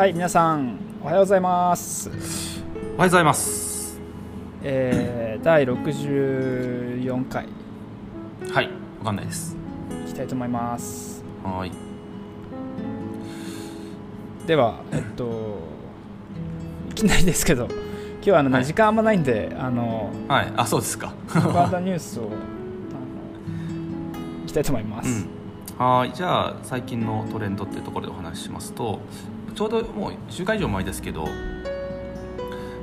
[0.00, 2.08] はい皆さんおはようございます。
[2.08, 2.24] おはよ
[2.94, 4.00] うございます。
[4.62, 7.46] えー、第64回。
[8.50, 9.58] はいわかんないです。
[10.06, 11.22] いきたいと思います。
[11.44, 11.72] はーい。
[14.46, 15.58] ではえっと
[16.92, 18.64] いきなりですけど今日はあの、ねはい。
[18.64, 20.52] 時間あんまないんであのはい。
[20.56, 21.12] あそうですか。
[21.34, 22.30] バーダニュースを
[24.44, 25.28] いきたいと思いまうす、ん。
[25.76, 26.14] はーい。
[26.14, 29.00] じゃあ最近のトレンドっていうところでお話ししますと
[29.54, 31.26] ちょうどもう1週間以上前ですけど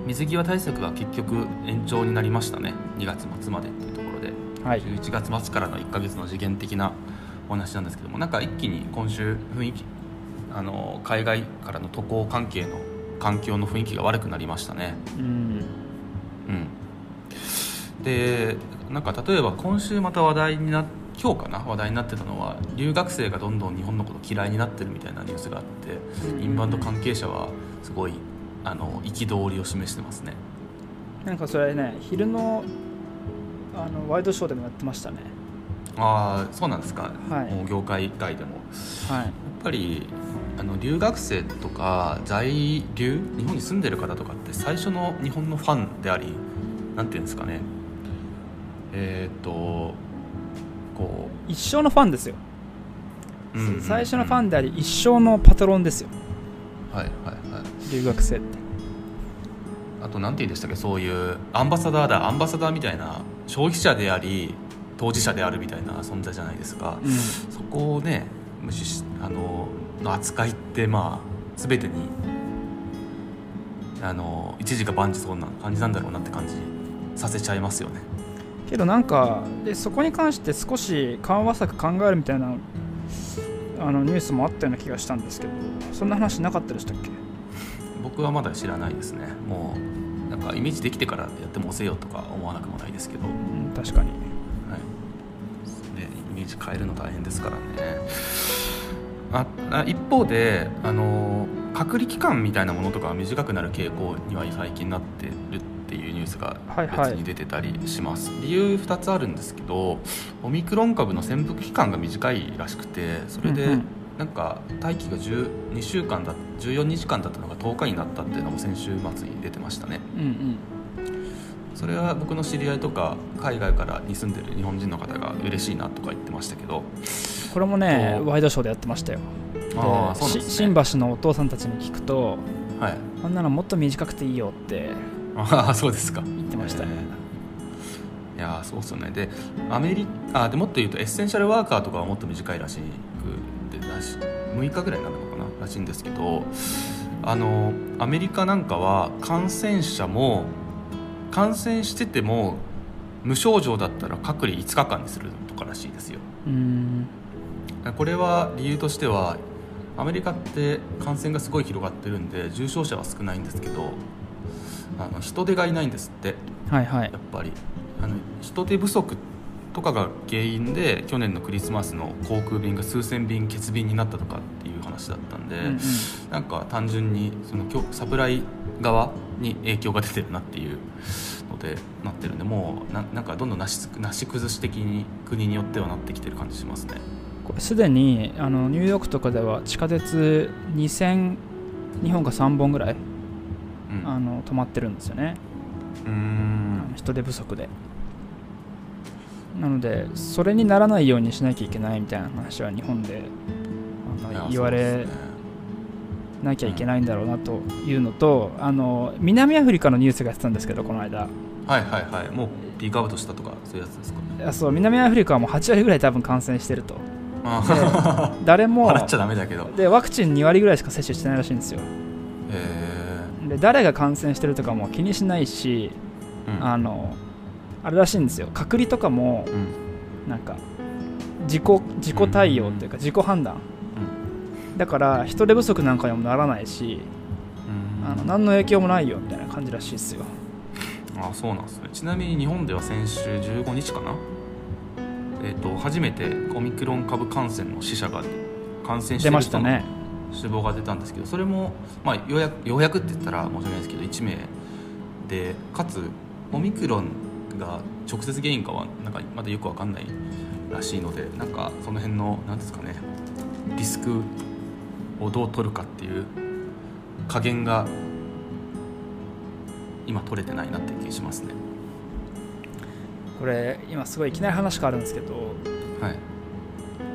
[0.05, 2.73] 水際対策が結局延長になりましたね。
[2.97, 4.31] 2月末までっていうところで。
[4.63, 4.81] はい。
[4.81, 6.93] 11月末からの1ヶ月の次元的な
[7.49, 9.83] お話なんですけどもなんか一気に今週雰囲気
[10.53, 12.77] あの海外からの渡航関係の
[13.19, 14.95] 環境の雰囲気が悪くなりましたね。
[15.17, 15.65] うん。
[16.47, 18.55] うん、で
[18.89, 20.85] なんか例えば今週また話題にな
[21.21, 21.59] 今日かな？
[21.59, 25.97] 話題になってたのは留学生がどんどん日本のこと嫌いになってるみたいなニュースがあって
[26.41, 27.49] インバウンド関係者は
[27.81, 28.13] すごい
[28.63, 30.33] あの憤りを示してますね。
[31.25, 32.63] なんかそれね昼の
[33.75, 35.17] あのワイドショーでもやってましたね。
[35.97, 37.53] ああそうなんですか、はい。
[37.53, 38.57] もう業界外でも。
[39.09, 39.25] はい。
[39.25, 39.31] やっ
[39.63, 40.07] ぱり
[40.59, 46.27] あの留学生とか在留日本に住んでる方とかって最初の日本のファンであり
[46.95, 47.61] なんていうんですかね。
[48.93, 49.95] えーっと
[50.97, 52.35] こ一生のファンですよ、
[53.53, 53.81] う、うんうんうん。
[53.81, 56.09] 最初のファンであり一生のパトロンですよ。
[56.93, 57.91] はいはいはい。
[57.91, 58.57] 留学生って。
[60.03, 60.75] あと何て言うんでしたっけ？
[60.75, 64.53] そういうアンバサダーだアンバサダーみたいな消費者であり
[64.97, 67.11] 当事者であるみたいな存在じゃないですか、うん。
[67.11, 68.25] そこをね
[68.61, 69.67] 無視しあの
[70.01, 71.93] の扱いってまあ全てに
[74.01, 76.55] あの一時が万事そうな感じなんだろうなって感じ
[77.15, 77.99] させちゃいますよね
[78.69, 82.53] けどなんかでそこに関して少し緩和策考えるみたいな
[83.79, 85.53] あのニュースもあったような気がしたんですけど
[85.93, 87.09] そんな話なかったでしたっけ？
[88.03, 89.27] 僕はまだ知らないですね。
[89.47, 89.75] も
[90.27, 93.35] うなんかイメージできてからやっても押せよとか思わなくもないですけど、はい、う
[93.71, 94.09] ん確かに。
[94.09, 94.13] ね
[96.31, 97.61] イメージ変えるの大変ですからね。
[99.31, 105.59] ああ一方であの隔離期間みたいなものとかは短くなる傾向には最近なってるって
[106.27, 107.11] いうニュースがはいはい。
[107.11, 109.97] 別に出てたりします、理由2つあるんですけど
[110.43, 113.77] オミクロン株の潜伏期間が短いらしくてそれで
[114.17, 119.99] なんか待機が12週間だ14日間だったのが10日になったっていうのも先週末に出てましたね。
[120.15, 120.57] うんうん。
[121.75, 126.81] それは僕の知り合いとか海外からに住んでる日本人の方が嬉しいなとか言ってましたけど。
[127.53, 129.19] これもねワイドショーでやってましたよ。
[129.75, 130.49] あーそうね。
[130.49, 132.39] 新橋のお父さんたちに聞くと
[132.79, 134.89] はいあんなのもっと短くていいよって
[135.37, 136.21] ああそうですか。
[136.21, 136.83] 言ってました。
[136.83, 136.89] ね、
[138.37, 139.11] いやーそうっすよね。
[139.11, 139.29] で
[139.69, 146.43] アメリあでもっと言うとエッセンシャルワーカーとかはもっと短いらしくでらし6日ぐらいなのかならしいんですけど
[147.23, 150.45] あのアメリカなんかは感染者も
[151.31, 152.55] 感染してても
[153.23, 156.19] 無症状だったら隔離5日間にするとからしいですよ。
[156.47, 157.07] うーん。
[157.95, 159.37] これは理由としては
[159.97, 163.91] アメリカって感染がすごい広がってるんで重症者は少ないんですけど
[164.99, 166.35] あの人手がいないんですって。
[166.69, 167.11] はいはい。
[167.11, 167.51] やっぱり。
[168.01, 169.17] あの人手不足
[169.73, 175.79] とかが原因で去年のクリスマスの航空便が数千便欠便になったとかっていう話だったんで、うんうん。
[176.31, 178.41] なんか単純にそのきょサプライ
[178.81, 180.77] 側に影響が出てるなっていう
[181.49, 186.95] のでなってるんでもうななんかどんどんなしなし崩し的に国によってはなってきてる感じしますね。
[187.59, 191.37] すでにあのニューヨークとかでは地下鉄2000
[192.03, 193.06] 日本が3本ぐらいうん
[194.07, 195.35] あの止まってるんですよね。
[196.05, 196.77] うん。
[196.91, 197.67] の人手不足で。
[199.59, 203.23] なのでそれにならないようにしなきゃいけないみたいな話は日本で
[204.31, 205.05] あの言われ
[206.43, 211.27] なきゃいけないんだろうなというのとあの南アフリカのニュースがやってたんですけどこの間。
[211.65, 212.31] はいはいはい。
[212.31, 214.19] もうピークアウトしたとかそういうやつですか？
[214.19, 216.95] ねいやそう南アフリカはもう8割ぐらい多分感染してると。
[217.43, 218.31] あ。
[218.45, 219.67] 誰も 笑っちゃダメだけど。
[219.75, 221.79] でワクチン2割ぐらいしか接種してないらしいんですよ。
[221.79, 221.83] へ
[223.47, 225.91] で誰が感染してるとかも気にしないし
[226.47, 226.65] えうん。
[226.65, 227.15] あの
[227.83, 228.49] あれらしいんですよ。
[228.53, 230.29] 隔離とかもうん。
[230.29, 230.57] なんか
[231.43, 231.63] 自己
[231.97, 233.57] 自己対応っていうか自己判断。
[234.77, 236.99] だから人手不足なんかにもならないし
[238.03, 238.11] うん。
[238.11, 240.25] あの何の影響もないよみたいな感じらしいですよ。
[241.19, 241.89] あそうなんですね。
[241.93, 244.13] ちなみに日本では先週15日かな？
[245.43, 248.21] えっ、と初めてオミクロン株感染の死者が
[248.85, 249.96] 感染して出る人のましたね
[250.31, 254.37] 死亡が出たんですけどそれも、まあ、ようやくようやくって言ったら申し訳ないですけど1名
[255.27, 256.01] でかつ
[256.51, 257.09] オミクロン
[257.57, 257.79] が
[258.09, 260.05] 直接原因かはなんかまだよくわかんない
[260.71, 262.95] らしいのでなんかその辺の何ですかね
[263.75, 264.21] リスク
[265.19, 266.25] をどう取るかっていう
[267.27, 267.85] 加減が
[270.05, 271.53] 今取れてないなって気しますね。
[273.39, 275.33] これ今すごいいきなり話変わるんですけど
[276.01, 276.15] はい。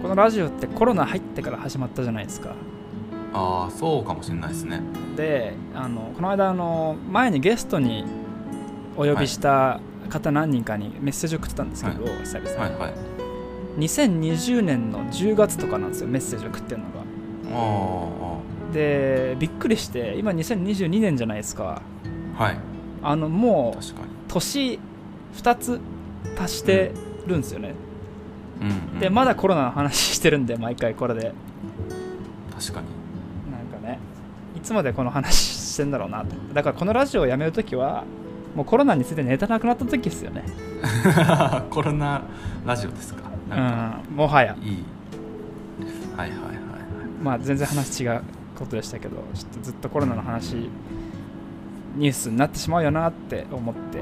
[0.02, 2.54] このラジオってコロナ入ってから始まったじゃないですか
[3.32, 4.80] ああそうかもしれないですね。
[5.16, 8.04] であのこの間あの前にゲストに
[8.96, 12.94] お呼びした方何人かにメッセージを送ってたんですけど、は久々に、はいはい。
[13.78, 16.90] 2020年の10月とかなんですよメッセージを送ってるのが。
[17.54, 18.38] あ
[18.72, 21.82] でびっくりして今2022年じゃないですか。
[22.38, 22.58] あはい。
[23.02, 23.82] あのもう
[24.28, 24.78] 年
[25.34, 25.80] 2つ
[26.38, 26.92] 足して
[27.26, 27.74] るんですよね、
[28.60, 31.32] うん、うん、でまだコロナの話してるんで毎回これで。
[32.62, 33.01] 確かに
[34.56, 36.34] いつまでこの話してんだろうなと。
[36.54, 38.04] だからこのラジオをやめるときは
[38.54, 40.44] もうコロナについてネタなくなった時ですよね。
[41.70, 42.22] コロナ
[42.66, 43.22] ラジオですか？
[43.46, 44.56] うなんもはや。
[44.62, 44.84] いい、
[46.16, 46.56] はいはいはいはい。
[47.22, 48.22] まあ全然話違う
[48.58, 50.54] ことでしたけどちょっとずっとコロナの話
[51.96, 53.98] ニュースになってしまうよなって思って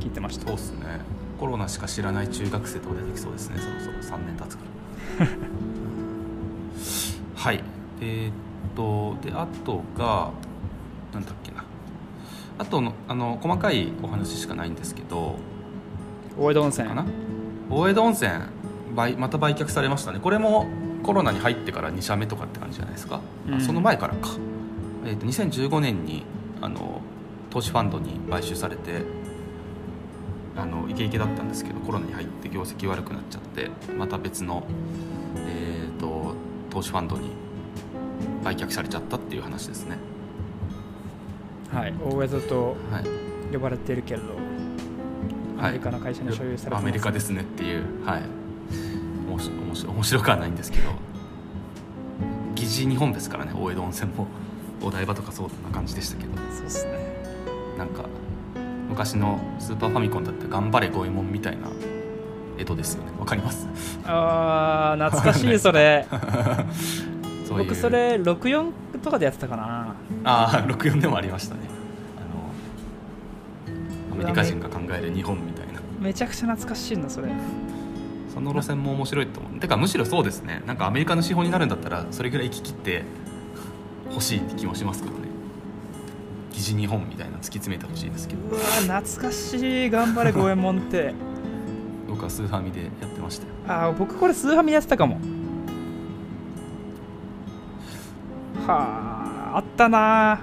[0.00, 0.46] 聞いてました。
[0.46, 1.00] そうっすね。
[1.38, 3.56] コロナしか知らない中学生とか出てきそうですね。
[3.58, 4.62] そろそろ3年経つか
[5.20, 5.26] ら。
[7.36, 7.62] はい。
[8.00, 8.32] えーっ
[8.76, 10.30] とであとが
[11.12, 11.64] なんだっけな。
[12.58, 15.36] あとのあの細かいお話しかないんですけど
[16.38, 16.88] 大江戸温泉。
[16.88, 17.04] かな？
[17.70, 18.30] 大江戸温泉
[18.94, 20.20] 売また売却されましたね。
[20.20, 20.66] これも
[21.02, 23.54] コロナに入ってから2社目とかって感じじゃないですか、うん。
[23.54, 24.30] あその前からか、
[25.04, 26.24] えー、と2015年に
[26.60, 27.00] あの
[27.50, 29.02] 投資ファンドに買収されて
[30.56, 34.64] あのイケイケだったんですけどコロナに入って業績悪くなっちゃってまた別の、
[35.36, 36.34] えー、と
[36.70, 37.30] 投資ファンドに
[38.46, 39.96] 売却されちゃったっていう話ですね、
[41.72, 41.94] はい。
[42.00, 43.04] 大江戸とはい、
[43.52, 44.26] 呼ばれているけれど
[45.58, 48.22] アメリカの会社に所有されてます、アメリカですねっていうはい。
[49.28, 50.90] 面白面白面白くはないんですけど
[52.54, 54.28] 疑似日本ですからね大江戸温泉も。
[54.82, 56.36] お台場とかそうな感じでしたけど。
[56.54, 56.92] そうっすね。
[57.78, 58.04] なんか
[58.88, 61.68] 昔のスーパーファミコンだって頑張れ五右衛門みたいな
[62.58, 63.10] 江戸ですよね。
[63.18, 63.66] わかります？
[64.04, 66.06] あー懐かしいそれ
[67.46, 68.72] そう僕それ64
[69.04, 69.94] とかでやってたかな。
[70.24, 71.60] ああ64でもありましたね。
[74.10, 75.80] あのアメリカ人が考える日本みたいな。
[76.00, 77.28] めちゃくちゃ懐かしいんだそれ。
[78.34, 79.60] その路線も面白いと思う。
[79.60, 80.62] てかむしろそうですね。
[80.66, 83.04] なんかアメリカの資本になるんだったらそれぐらい行き切って
[84.10, 85.28] ほしいって気もしますけどね。
[86.50, 88.40] 疑似日本みたいな突き詰めてほしいですけど。
[88.48, 89.90] うわー懐かしい。
[89.90, 91.14] 頑張れ五右衛門って。
[92.08, 93.52] 僕はスーファミでやってましたよ。
[93.68, 95.20] あー僕これスーファミやってたかも
[98.66, 100.40] はああったな。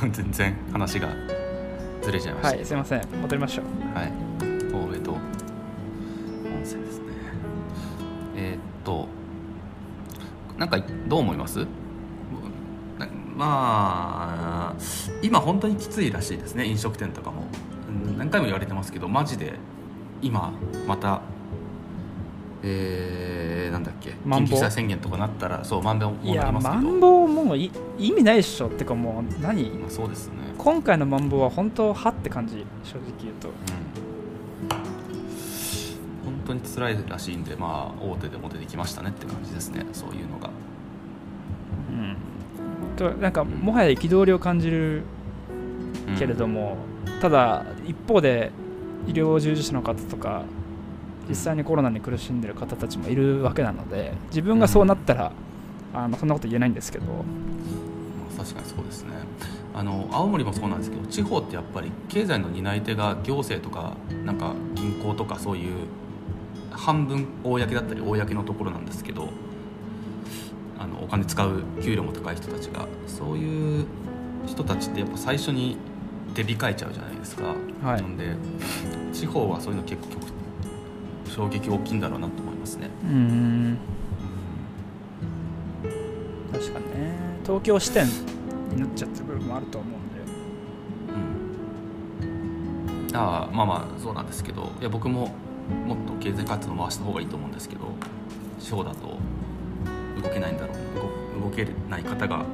[0.12, 1.08] 全然話が
[2.02, 2.56] ずれちゃいまーした。
[2.56, 3.02] はいすいません。
[3.22, 3.64] 戻りましょう。
[3.98, 4.12] はい、
[4.72, 5.18] 大江戸温
[6.62, 7.04] 泉ですね。
[8.36, 9.08] えーっと
[10.58, 10.78] なんか
[11.08, 11.58] どう思います？
[12.98, 13.06] な
[13.36, 14.74] まあ
[15.22, 16.64] 今本当にきついらしいですね。
[16.66, 17.44] 飲食店とかも。
[18.08, 19.54] うん何回も言われてますけどマジで
[20.22, 20.52] 今
[20.88, 21.20] また
[22.62, 23.35] えー、
[23.86, 24.10] だっけ？
[24.10, 26.82] 緊急事態宣言とかなったらそうまんべんもいやますけど。
[26.82, 29.70] マンボウもうい意味ないっしょってかもう何？
[29.70, 30.34] まあ、そうですね。
[30.58, 33.48] 今回のマンボウは本当はって感じ正直言うと。
[33.48, 33.54] うん。
[36.24, 39.86] 本当に辛いらしいんでまあ大手でも出てきましたねって感じですね。
[39.92, 40.50] そういうのが。
[41.90, 42.16] うん。
[42.96, 45.02] となんかもはや憤りを感じる
[46.08, 46.76] うんけれども、
[47.20, 48.52] ただ一方で
[49.06, 50.44] 医療従事者の方とか
[51.28, 55.32] 実際にコロナに苦しんでる方たちもいるわけなので自分がそうなったら、
[55.94, 57.06] あのそんなこと言えないんですけど。
[57.06, 57.12] ま
[58.36, 59.10] あ確かにそうですね。
[59.74, 65.86] あの青森もそうなんですけど地方ってやっぱり経済の担い手が行政とかなんか銀行とかそういう
[66.70, 69.28] 半分公だったり公のところなんですけど
[70.78, 73.86] あのお金使う給料も高い人たちがそういう
[74.46, 75.76] 人たちってやっぱ最初に
[76.34, 78.02] 出控えちゃうじゃないですか、はい。
[78.02, 78.34] なんで
[79.12, 80.08] 地方はそういうの結構
[81.36, 83.78] 衝撃大きいんだろうなと思いますね、うーん。
[86.50, 87.14] 確かにね。
[87.44, 88.06] 東京支店
[88.70, 90.20] になっちゃってる部分もあると思うんで。
[93.10, 95.34] うん、ああまあまあそうなんですけどいや僕も
[95.86, 97.82] もっと経済活動回した方がいいと思うんですけど
[98.58, 99.18] 地方だと
[100.22, 100.76] 動けないんだろう
[101.38, 102.46] 動動けない方が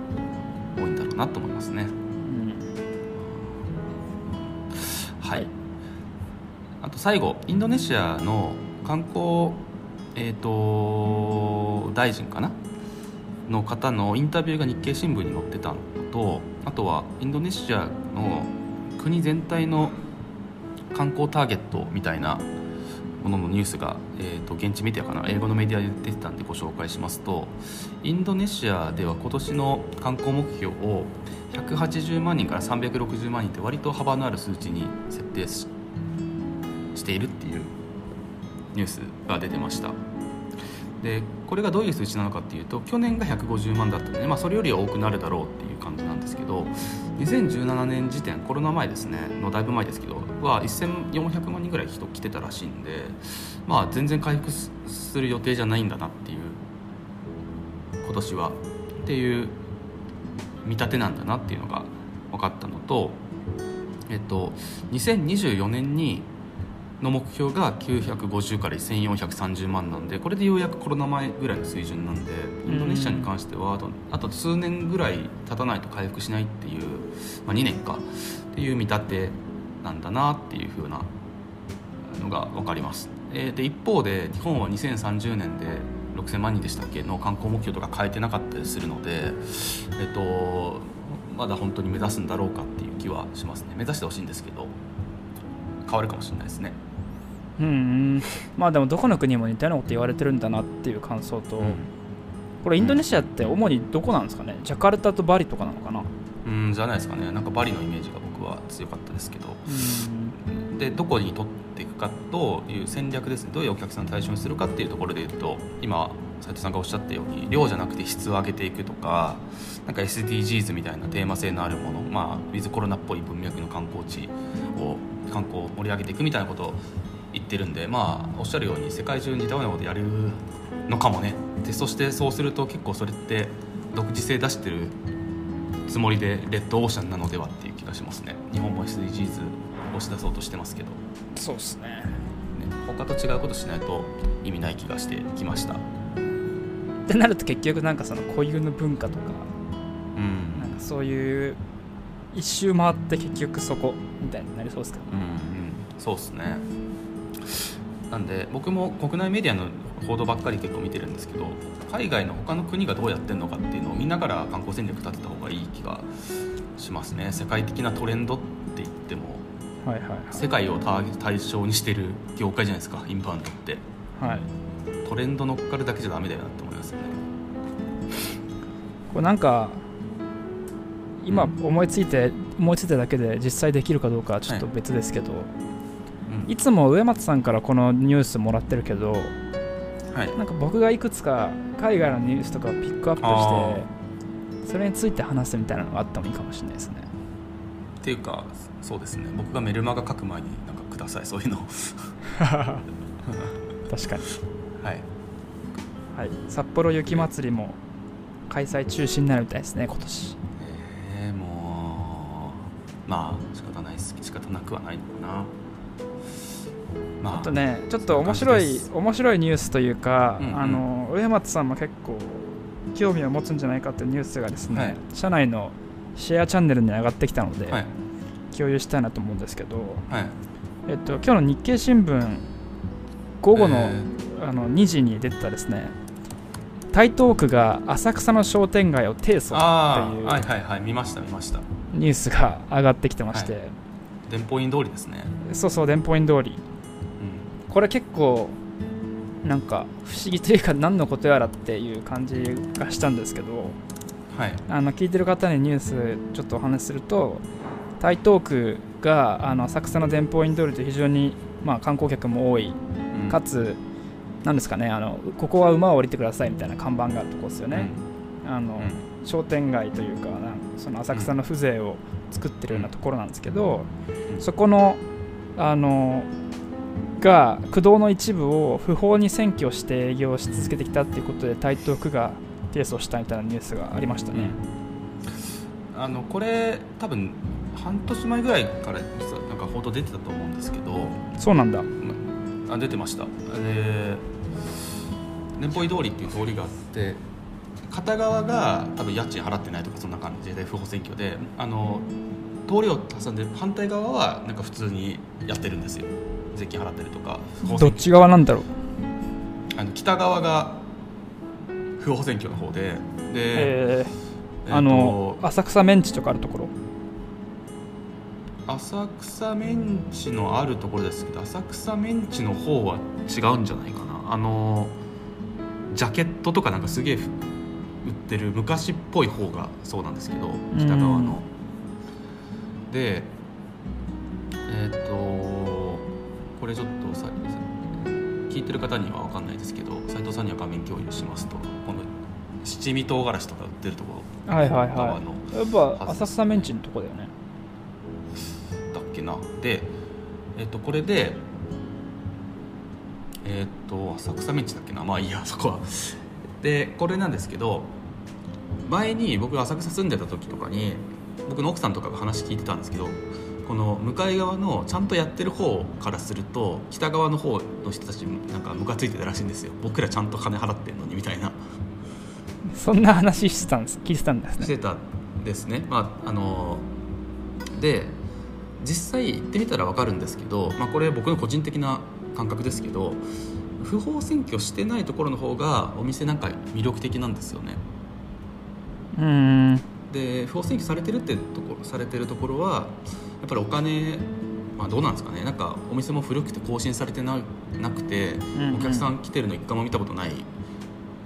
[0.76, 1.84] 多いんだろうなと思いますね。
[1.84, 2.54] うん。
[5.20, 5.46] はい、はい。
[6.82, 9.52] あと最後インドネシアの観光
[10.14, 12.50] えっ、と大臣かな？
[13.48, 15.76] の方のインタビューが日経新聞に載ってたの
[16.12, 18.42] とあとはインドネシアの
[18.98, 19.90] 国全体の
[20.94, 22.38] 観光ターゲットみたいな
[23.24, 25.28] もののニュースが、えー、と現地メディアかな？
[25.28, 27.46] 英語のメディアで出てたんでご紹介しますと
[28.02, 31.04] インドネシアでは今年の観光目標を
[31.52, 35.66] 180万人から360万人って割と幅のある数値に設定し
[37.04, 37.62] ているっていう
[38.74, 39.90] ニュースが出てました。
[41.02, 46.64] でこれがどういう数値なのかっていうと去年が150万だったので、まあ、それよりは多くなるだろうっていう感じなんですけど
[47.18, 49.18] 2017年時点コロナ前ですね。
[49.40, 53.02] のだいぶ前ですけどは1400万人ぐらい人来てたらしいんで、
[53.66, 56.38] まあ、全然回復する予定じゃないんだなっていう
[58.04, 58.50] 今年は
[59.02, 59.48] っていう
[60.66, 61.82] 見立てなんだなっていうのが
[62.30, 63.10] 分かったのと、
[64.08, 64.52] えっと、
[64.92, 66.22] 2024年に
[67.02, 72.32] の目標が950から1430万なんでこれでようやくコロナ前ぐらいの水準なんで
[72.66, 75.18] インドネシアに関してはあとあと数年ぐらい
[75.48, 76.86] 経たないと回復しないっていう、
[77.46, 77.98] まあ、2年か
[78.52, 79.30] っていう見立て
[79.82, 81.00] なんだなっていう風な
[82.20, 83.08] のが分かります。
[83.34, 85.66] えー、で一方で日本は2030年で
[86.16, 89.32] 6000万人でしたっけの観光目標とか変えてなかったりするので、
[89.98, 90.80] えっと、
[91.36, 94.66] まだ本当に目指すんだろうかっていう気はしますね目指してほしいんですけど
[95.86, 96.72] 変わるかもしれないですね。
[97.60, 98.22] うん
[98.56, 101.74] まあでもどこの国も似たようなこと言われてるんだなっていう感想と、うん、
[102.64, 104.56] これインドネシアって主にどこなんですかね？
[104.64, 106.02] ジャカルタとバリとかなのかな？
[106.46, 107.30] うんじゃないですかね。
[107.30, 109.54] なんかバリのイメージが僕は強かったですけど、
[110.78, 113.50] でどこに取っていくかという戦略ですね。
[113.52, 119.36] どういうお客さんを対象にするかっていうところでいうと今斉藤さんがおっしゃったように量じゃなくて質を上げていくとか
[119.86, 124.28] なんか SDGs みたいなテーマ性のあるもの、まあ、ウィズコロナっぽい文脈の観光地
[124.76, 124.96] を
[125.32, 126.74] 観光を盛り上げていくみたいなことを
[127.32, 130.04] 言ってるんでまあおっしゃるように世界中に似たようなことやる
[130.88, 131.34] のかもね。
[131.64, 133.48] でそしてそうすると結構それって
[133.94, 134.88] 独自性出してる
[135.88, 138.34] つもりでレッドオーシャンなのではっていう気がしますね。
[138.52, 139.40] 日本も SDGs
[139.96, 140.88] 押し出そうとしてますけど。
[141.36, 141.88] そうですね。
[141.88, 142.04] ね
[142.86, 144.04] 他と違うことしないと
[144.44, 145.74] 意味ない気がしてきました。
[145.74, 145.76] っ
[147.06, 149.20] てなると結局なんかその固有の文化とか,、
[150.16, 151.56] うん、なんかそういう
[152.34, 155.26] 一周回って結局そこみたいになりそうですか、ね、うん、うん、
[155.98, 156.56] そうっすね
[158.12, 159.68] なんで僕も国内メディアの
[160.06, 161.46] 報道ばっかり結構見てるんですけど
[161.90, 166.00] 海外の他の国がどうやってるのかっていうのを見ながら観光戦略立てた方がいい気が
[166.76, 167.32] しますね。
[167.32, 169.22] 世界的なトレンドって言っても、
[169.86, 173.78] はいはいはい、世界を対象にしてる業界じゃないですかインバウンドって、
[174.20, 174.40] はい、
[175.08, 177.04] トレンド乗っかるだけじゃダメだよなって思いますよね。
[179.14, 179.70] これなんか
[181.24, 185.61] 今思いついて、うん、思いついただけで実際できるかどうかはちょっと別ですけど、はい
[186.48, 196.96] いつも植松さんからこのニュースもらってるけど、はい、なんか僕がいくつか海外のニュースとかをピックアップしてそれについて話すみたいなのがあってもいいかもしれないですね。
[198.00, 198.44] っていうか
[198.80, 199.28] そうですね。
[199.36, 201.26] 僕がメルマガ書く前になんかください。
[201.26, 201.58] そういうの。
[203.90, 204.22] 確かに。
[204.82, 205.00] はい、
[206.16, 207.74] はい、札幌雪まつりも
[208.48, 210.36] 開催中止になるみたいですね今年。
[211.16, 212.52] ええー、も
[213.06, 214.14] うまあ仕方ないです。
[214.20, 215.44] 仕方なくはないのかな
[217.22, 222.18] まあ、あとねちょっと面白い面白いニュースというか、うんうん、あの上松さんも結構
[222.94, 225.70] 興味を持つんじゃないかっていうニュースがですね、はい、社内の
[226.16, 227.86] シェアチャンネルに上がってきたので、はい、
[228.56, 229.76] 共有したいなと思うんですけど、
[230.10, 230.26] はい、
[230.88, 232.38] えっと、今日の日経新聞
[233.40, 235.88] 午後のえー、あの2時に出てたですね
[236.92, 241.60] 台東区が浅草の商店街を提訴っていうはいはいはい見ました見ました。
[241.94, 243.68] ニュースが上がってきてまして、
[244.30, 245.24] 電報院通りですね。
[245.52, 246.54] そうそう電報院通り
[247.72, 248.50] これ結構
[249.46, 252.44] なんか不思議というか何のことやらっていう感じ
[252.78, 253.70] がしたんですけど、
[254.36, 257.40] はい、あの聞いてる方にニュースちょっとお話しすると
[257.98, 262.72] 台東区があの浅草の電報院通りと非常に、まあ、観光客も多い、
[263.22, 263.74] うん、かつ
[264.44, 267.88] 何ですかねあのここは馬を降りてくださいみたいな看板があるところですよね、
[268.44, 270.28] うん、あの、うん、商店街というか
[270.76, 271.96] その浅草の風情を
[272.30, 273.84] 作ってるようなところなんですけど、
[274.40, 274.96] そこの
[275.58, 276.22] あの
[277.22, 282.32] が駆動の一部を不法に占拠して営業し続けてきたっていうことで台東区が
[282.72, 284.50] 提訴したみたいなニュースがありましたね、
[285.94, 287.32] うん、あのこれ多分
[287.76, 291.06] 半年前ぐらいから実はなんか報道出てたと思うんですけど。
[291.38, 291.82] そうなんだ。
[292.70, 293.24] あ出てました。
[293.24, 293.28] で
[295.58, 297.14] 年俸通りっていう通りがあって
[297.90, 302.00] 片側が多分家賃払ってないとかそんな感じで不法占拠であの
[302.66, 306.06] 通りを挟んで反対側はなんか普通にやってるんですよ
[306.56, 307.40] 税金払ってるとか
[307.78, 308.62] どっち側なんだろう？
[309.76, 310.74] あの北側が
[312.00, 312.96] 不法占拠の方でで、
[313.34, 316.68] えー、あの浅草メンチとかあるところ？
[318.66, 324.32] 浅草メンチのあるところですけど浅草メンチの方は違うんじゃないかな。
[324.32, 324.86] あの
[325.94, 327.20] ジャケットとかなんかすげえ売っ
[328.28, 331.42] てる昔っぽい方がそうなんですけど北側の。
[332.92, 333.22] で
[336.72, 337.26] れちょっとさ
[338.48, 342.00] 聞いてる方には分かんないですけど斉藤さんには画面共有しますとこの
[342.64, 344.54] 七味唐辛子とか売ってるところ。
[344.54, 345.20] はいはいは
[345.52, 345.56] い。
[345.56, 347.28] やっぱ浅草メンチのとこだよね。
[348.94, 349.36] だっけな。
[349.60, 349.82] で
[350.58, 351.32] えっ、ー、とこれで
[353.44, 355.02] えっ、ー、と浅草メンチだっけな。
[355.02, 355.80] まあいいや そこは。
[356.62, 357.82] でこれなんですけど
[358.88, 360.94] 前に僕浅草住んでた時とかに
[361.48, 363.08] 僕の奥さんとかが話聞いてたんですけど
[363.72, 369.72] この向かい側のちゃんとやってる方からすると北側の方の人たちなんかムカついてたらしいんですよ。
[369.82, 371.50] 僕らちゃんと金払ってんのにみたいな。
[372.74, 374.64] そんな話してたんです聞いてたんですね。
[374.66, 374.96] してた
[375.42, 376.76] ですねまああの
[377.80, 378.04] で
[378.84, 382.00] 実際行ってみたら分かるんですけど、まあ、これ僕の個人的な
[382.36, 383.14] 感覚ですけど
[383.84, 387.76] 不法占拠してないところの方がお店なんか魅力的なんですよね。
[389.18, 389.80] うん。
[390.12, 392.86] で不法占拠されてるってところされてるところは
[393.31, 394.18] やっぱりお金
[394.78, 395.44] まあ、どうなんですかね。
[395.44, 397.38] なんかお店も古くて更新されてな
[397.80, 400.30] なくて、うんうん、お客さん来てるの一回も見たことない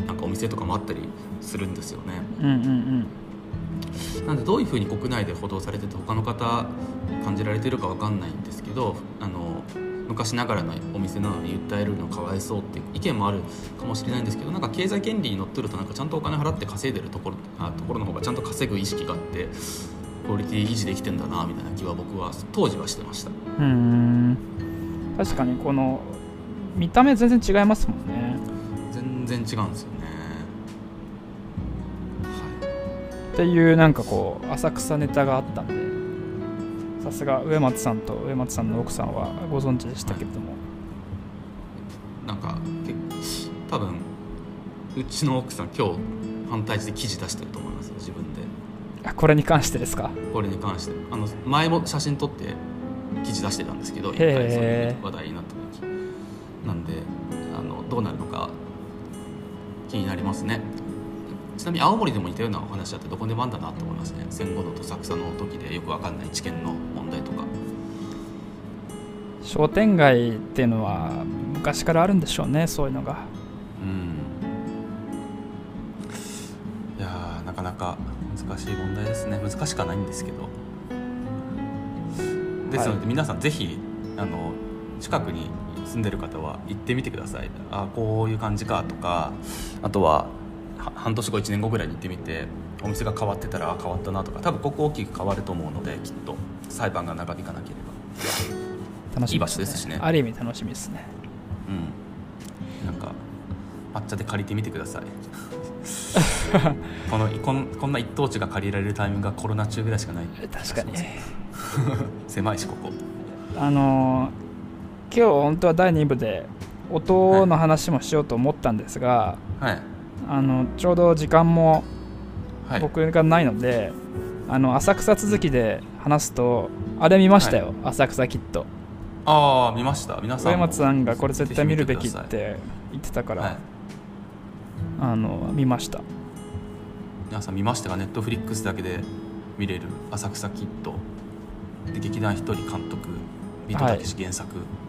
[0.06, 1.00] なんかお店とかもあったり
[1.40, 2.22] するんですよね。
[2.40, 3.06] うんうん
[4.20, 4.26] うん。
[4.26, 6.66] なんでどういうふうに国内で報道されてて他の方
[7.24, 9.62] 感じられてるか分かんないんですけどあの
[10.08, 13.40] 昔ながらのお店なのに訴えるのかわいそうっていう意見もある
[13.78, 19.48] かもしれないんですけどなんか経済権利にのっとるとなんかちゃんとお金払って稼いでるところあところの方がちゃんと稼ぐ意識があって
[20.26, 23.30] クオリティ維持できてんだなみたいな気は僕は当時はしてました。
[23.30, 24.36] うん。
[25.16, 26.00] 確かにこの
[26.76, 28.36] 見た目全然違いますもんね。
[28.92, 30.06] 全然違うんですよね。
[33.32, 35.74] っていうなんかこう浅草ネタがあったんで
[37.04, 40.52] さすが植松さんと植松さんの奥さんはご存知でしたけれども、
[42.26, 42.58] なんか
[43.70, 43.96] 多分
[44.96, 45.98] うちの奥さん今日
[46.50, 47.45] 反対して記事出して
[49.14, 50.10] これに関してですか？
[50.32, 50.94] これに関して。
[51.10, 52.54] あの前も写真撮って
[53.24, 55.88] 記事出してたんですけど一回そういう話題になった時
[56.66, 56.94] なんで
[57.58, 58.50] あのどうなるのか
[59.88, 60.60] 気になりますね。
[61.56, 64.26] ちなみに青森でも似たようなお話だってどこでもあんだなと思いますね。
[64.28, 67.44] 戦後のどさくさの時でよく分かんない知見の問題とか。
[69.42, 73.18] 商店街っていうのは昔からあるんでしょうねそういうのが
[78.48, 79.38] 難しい問題ですね。
[79.38, 80.48] 難しくはないんですけど。
[82.70, 83.78] ですので、皆さんぜひ
[84.16, 84.52] あの
[85.00, 85.50] 近くに
[85.84, 87.50] 住んでる方は行ってみてください。
[87.70, 89.32] あこういう感じかとか
[89.82, 90.26] あとは
[90.94, 92.46] 半年後1年後ぐらいに行ってみて
[92.82, 96.36] お店が変わってたら変わったなとか多分ここ大きく変わると思うのできっと
[96.68, 97.96] 裁判が長引かなければ。
[99.16, 99.98] 楽しみ、ね、いい場所ですしね。
[100.00, 101.04] ある意味楽しみですね。
[101.68, 102.06] うん。
[102.86, 103.12] なんか
[103.94, 105.02] 抹茶で借りてみてください
[107.10, 110.26] このこんこんな一等地が借りられるタイミングがコロナ中ぐらいしかない。
[110.50, 110.92] 確かに。
[112.26, 112.90] 狭いしここ。
[113.58, 116.46] あのー、今日本当は第2部で
[116.90, 119.78] 音の話もしようと思ったんですが、はい、
[120.28, 121.84] あのちょうど時間も
[122.80, 123.92] 僕がないので、はい、
[124.50, 128.66] あの浅草続きで話すとあれ見ましたよ、はい、浅草キッド。
[129.24, 130.20] ああ見ました。
[130.22, 132.56] 皆さん上松さんがこれ絶対見るべきって
[132.92, 133.56] 言ってたから、はい、
[135.00, 136.00] あの見ました
[137.28, 139.00] 皆さん見ましたがネットフリックスだけで
[139.58, 139.82] 見れる。
[140.10, 140.94] 浅草キッド。
[141.92, 143.08] で劇団ひとり監督。
[143.68, 144.48] ビートたけし原作。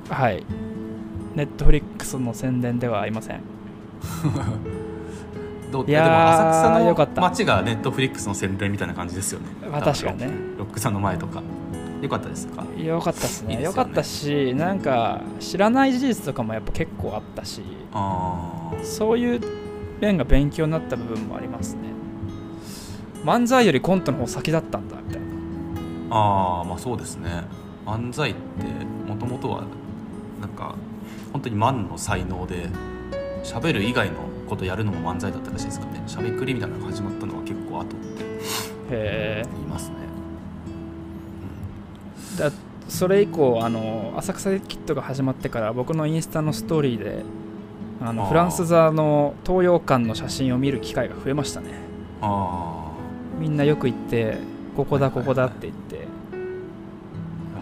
[0.10, 0.43] はい。
[1.36, 3.41] ネットフリックスの宣伝ではありません。
[5.71, 5.86] どう？
[5.89, 10.30] いやでも浅草の街がネットフリックスの宣伝みたいな感じですよね、まあ、確かにね。
[10.58, 11.41] ロックさんの前とか。
[12.02, 12.63] よかったですか？
[12.78, 13.63] よかったですね。
[13.63, 17.63] よかったしなんか知らない事実とかもやっぱ結構あったし。
[18.84, 19.41] そういう
[20.00, 21.82] 面が勉強になった部分もありますね
[23.28, 25.28] 漫才よりコントの方先だったんだみたいな。
[26.16, 27.44] ああまあそうですね。
[27.86, 28.40] 漫才って
[29.06, 29.63] もともとは
[30.40, 30.76] なんか
[31.34, 32.70] 本当に万の才能で
[33.44, 34.16] 喋る以外の
[34.48, 36.02] ことやるのも漫才だったらしいですかね。
[36.08, 38.24] しゃべくりみたいなのが始まったのは結構後って
[38.92, 39.96] へ言いますね、
[42.32, 42.52] うん、だ
[42.88, 47.24] それ以降あの浅草キットが始まってから僕のインスタのストーリーで
[48.00, 51.72] あのフランス座の東洋館の写真を見る機会が増えましたね。
[52.22, 52.77] あ
[53.39, 54.38] みんなよく行って
[54.76, 56.13] ここだここだって言って、はいはい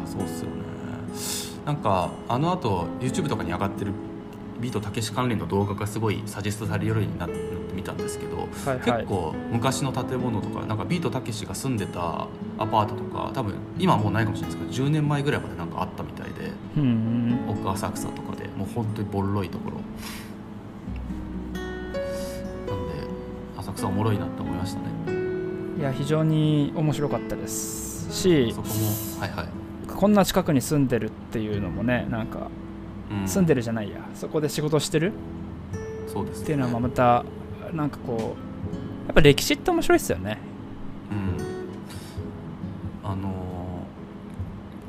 [0.01, 0.55] はい、そうっすよね。
[1.65, 3.91] なんかあのあと YouTube とかに上がってる
[4.59, 7.35] ビートたけし関連の動画がすごいサジェストされるようになって
[7.73, 8.79] 見たんですけど、はいはい。
[8.79, 19.77] 結構昔の建物とかなんかビートたけしが住んでたアパートとか多分今はもうないかもしれないですけど10年前ぐらいまでなんかあったみたいでうん奥浅草とかでもう本当にボロいところ。
[21.53, 22.93] なんで
[23.57, 24.85] 浅草おもろいなって思いましたね。
[25.07, 25.14] い
[25.85, 28.73] や非常に面白かったですしそこも
[29.21, 29.47] はいはい、
[29.87, 32.49] こんな近くに住んでるっていうのもねなんか
[33.11, 33.27] うん。
[33.27, 33.97] 住んでるじゃないや。
[34.15, 35.13] そこで仕事してる
[36.07, 36.43] そうですね。
[36.43, 37.23] っていうのはまた
[37.73, 38.19] なんかこう
[39.07, 40.37] やっぱ歴史って面白いですよね。
[41.11, 43.09] うん。
[43.09, 43.45] あのー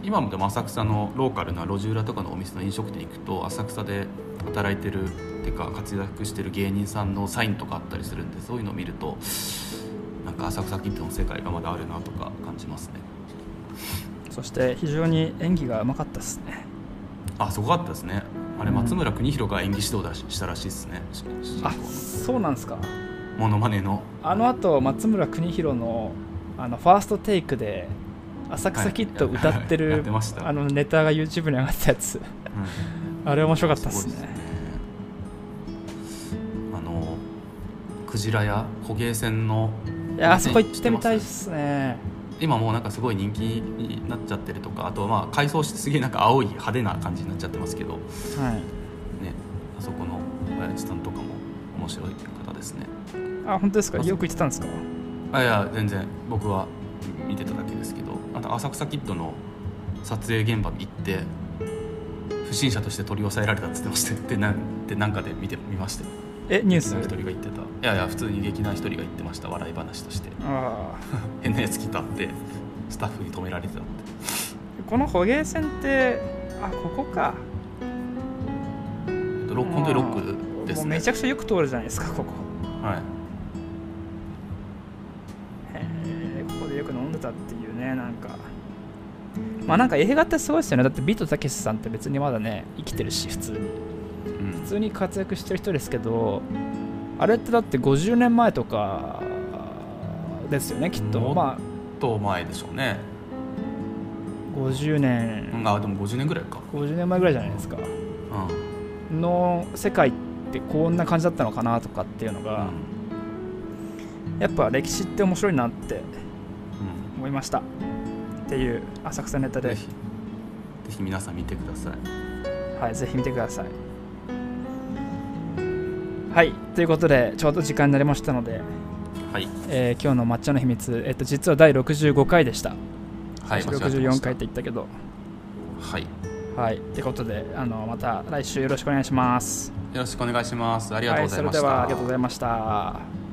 [0.02, 4.06] 今もでも浅草のローカルな路地裏とかのお店の飲食店行くと浅草で
[4.44, 5.08] 働いてるっ
[5.42, 9.16] ていうか活躍してる芸人さんのサインとかあったりするんでそういうのを見ると
[10.36, 12.94] か浅草キッドの世界がまだあるなとか感じますね。
[14.30, 16.64] そして非常に演技がうまかったですね。
[17.38, 18.22] あすごかったですね。
[18.60, 18.76] あれうん。
[18.76, 21.02] 松村邦洋が演技指導だししたらしいですね。
[21.62, 22.78] あそうなんですか。
[23.38, 24.02] モノマネの。
[24.22, 26.12] あのあと松村邦洋の
[26.58, 27.88] あのファーストテイクで
[28.50, 29.90] 浅草キッド歌ってはい。
[29.90, 30.48] やるってました。
[30.48, 32.16] あのネタが YouTube に上がったやつ。
[32.16, 33.30] うん。
[33.30, 34.12] あれ面白かったですね。
[36.06, 37.16] すごいあの
[38.06, 39.70] クジラや捕鯨船の
[40.16, 41.98] いやあそこ行ってみたいっすね。
[42.40, 48.00] 今もうなんかすごい人気になっちゃってるとかあとまあ改装してすげえなんか青い派手な感じになっちゃってますけどね
[48.38, 48.62] はい。
[49.78, 50.18] あそこの
[50.58, 51.24] 親父さんとかも
[51.78, 52.10] 面白い
[52.46, 52.86] 方ですね。
[53.46, 53.98] あ本当ですか？
[53.98, 54.66] よく行ってたんですか？
[55.32, 56.66] あいや全然僕は
[57.26, 58.16] 見てただけですけど。
[58.34, 59.32] あと浅草キッドの
[60.04, 61.20] 撮影現場に行って
[62.48, 66.10] 不審者として取り押さえられたっつってましたよでなんでなんかで見て見ましたよ
[66.48, 66.94] えニュース？
[66.96, 67.60] 一人が言ってた。
[67.60, 69.48] いやいや普通に劇団一人が言ってました。
[69.48, 70.30] 笑い話として。
[70.44, 70.94] あ
[71.42, 72.28] 変なやつ来たって
[72.88, 73.88] スタッフに止められてたって。
[74.80, 76.20] あこの捕鯨船って
[76.62, 77.34] あここか。
[79.54, 80.12] ロック本当にロッ
[80.62, 80.84] クですね。
[80.84, 82.32] もうめちゃくちゃよく通るじゃないですかここ。
[82.86, 82.96] はい。
[85.78, 85.80] へ
[86.40, 88.28] えここでよく飲んでたっていうねなんか。
[89.66, 90.84] まあなんか映画ってすごいですよね。
[90.84, 93.58] だってビートたけしさんって別にまだね生きてるし普通に
[94.66, 96.42] 通に活躍してる人ですけど
[97.18, 99.22] あれってだって50年前とか
[100.50, 101.20] ですよねきっと。
[101.20, 101.58] もっま
[101.98, 102.98] と前でしょうね。
[104.54, 105.50] あ50年。
[105.54, 106.60] うんあでも50年ぐらいか。
[106.72, 107.76] 50年前ぐらいじゃないですか。
[109.10, 109.20] うん。
[109.20, 110.12] の世界っ
[110.52, 112.68] てこんな感じだったのかなとかっていうのが、
[114.38, 116.02] やっぱ歴史って面白いなってうん。
[117.18, 117.58] 思いました。
[117.58, 117.62] っ
[118.48, 119.70] ていう浅草ネタで。
[119.70, 119.92] ぜひぜ
[120.90, 122.80] ひ皆さん見てください。
[122.80, 123.85] はい、ぜひ見てください。
[126.36, 128.60] はい、ということで、ちょうど時間になりましたので、
[129.32, 132.74] はいえー今日の抹茶の秘密、えっと、実は第65回でした。
[133.48, 134.86] はい最初間違ってました64回って言ったけど、
[135.80, 136.06] はい
[136.54, 139.72] はい、ということで、あのまた来週よろしくお願いします。
[139.94, 143.25] よろしくお願いしますありがとうございました、はい、それではありがとうございました。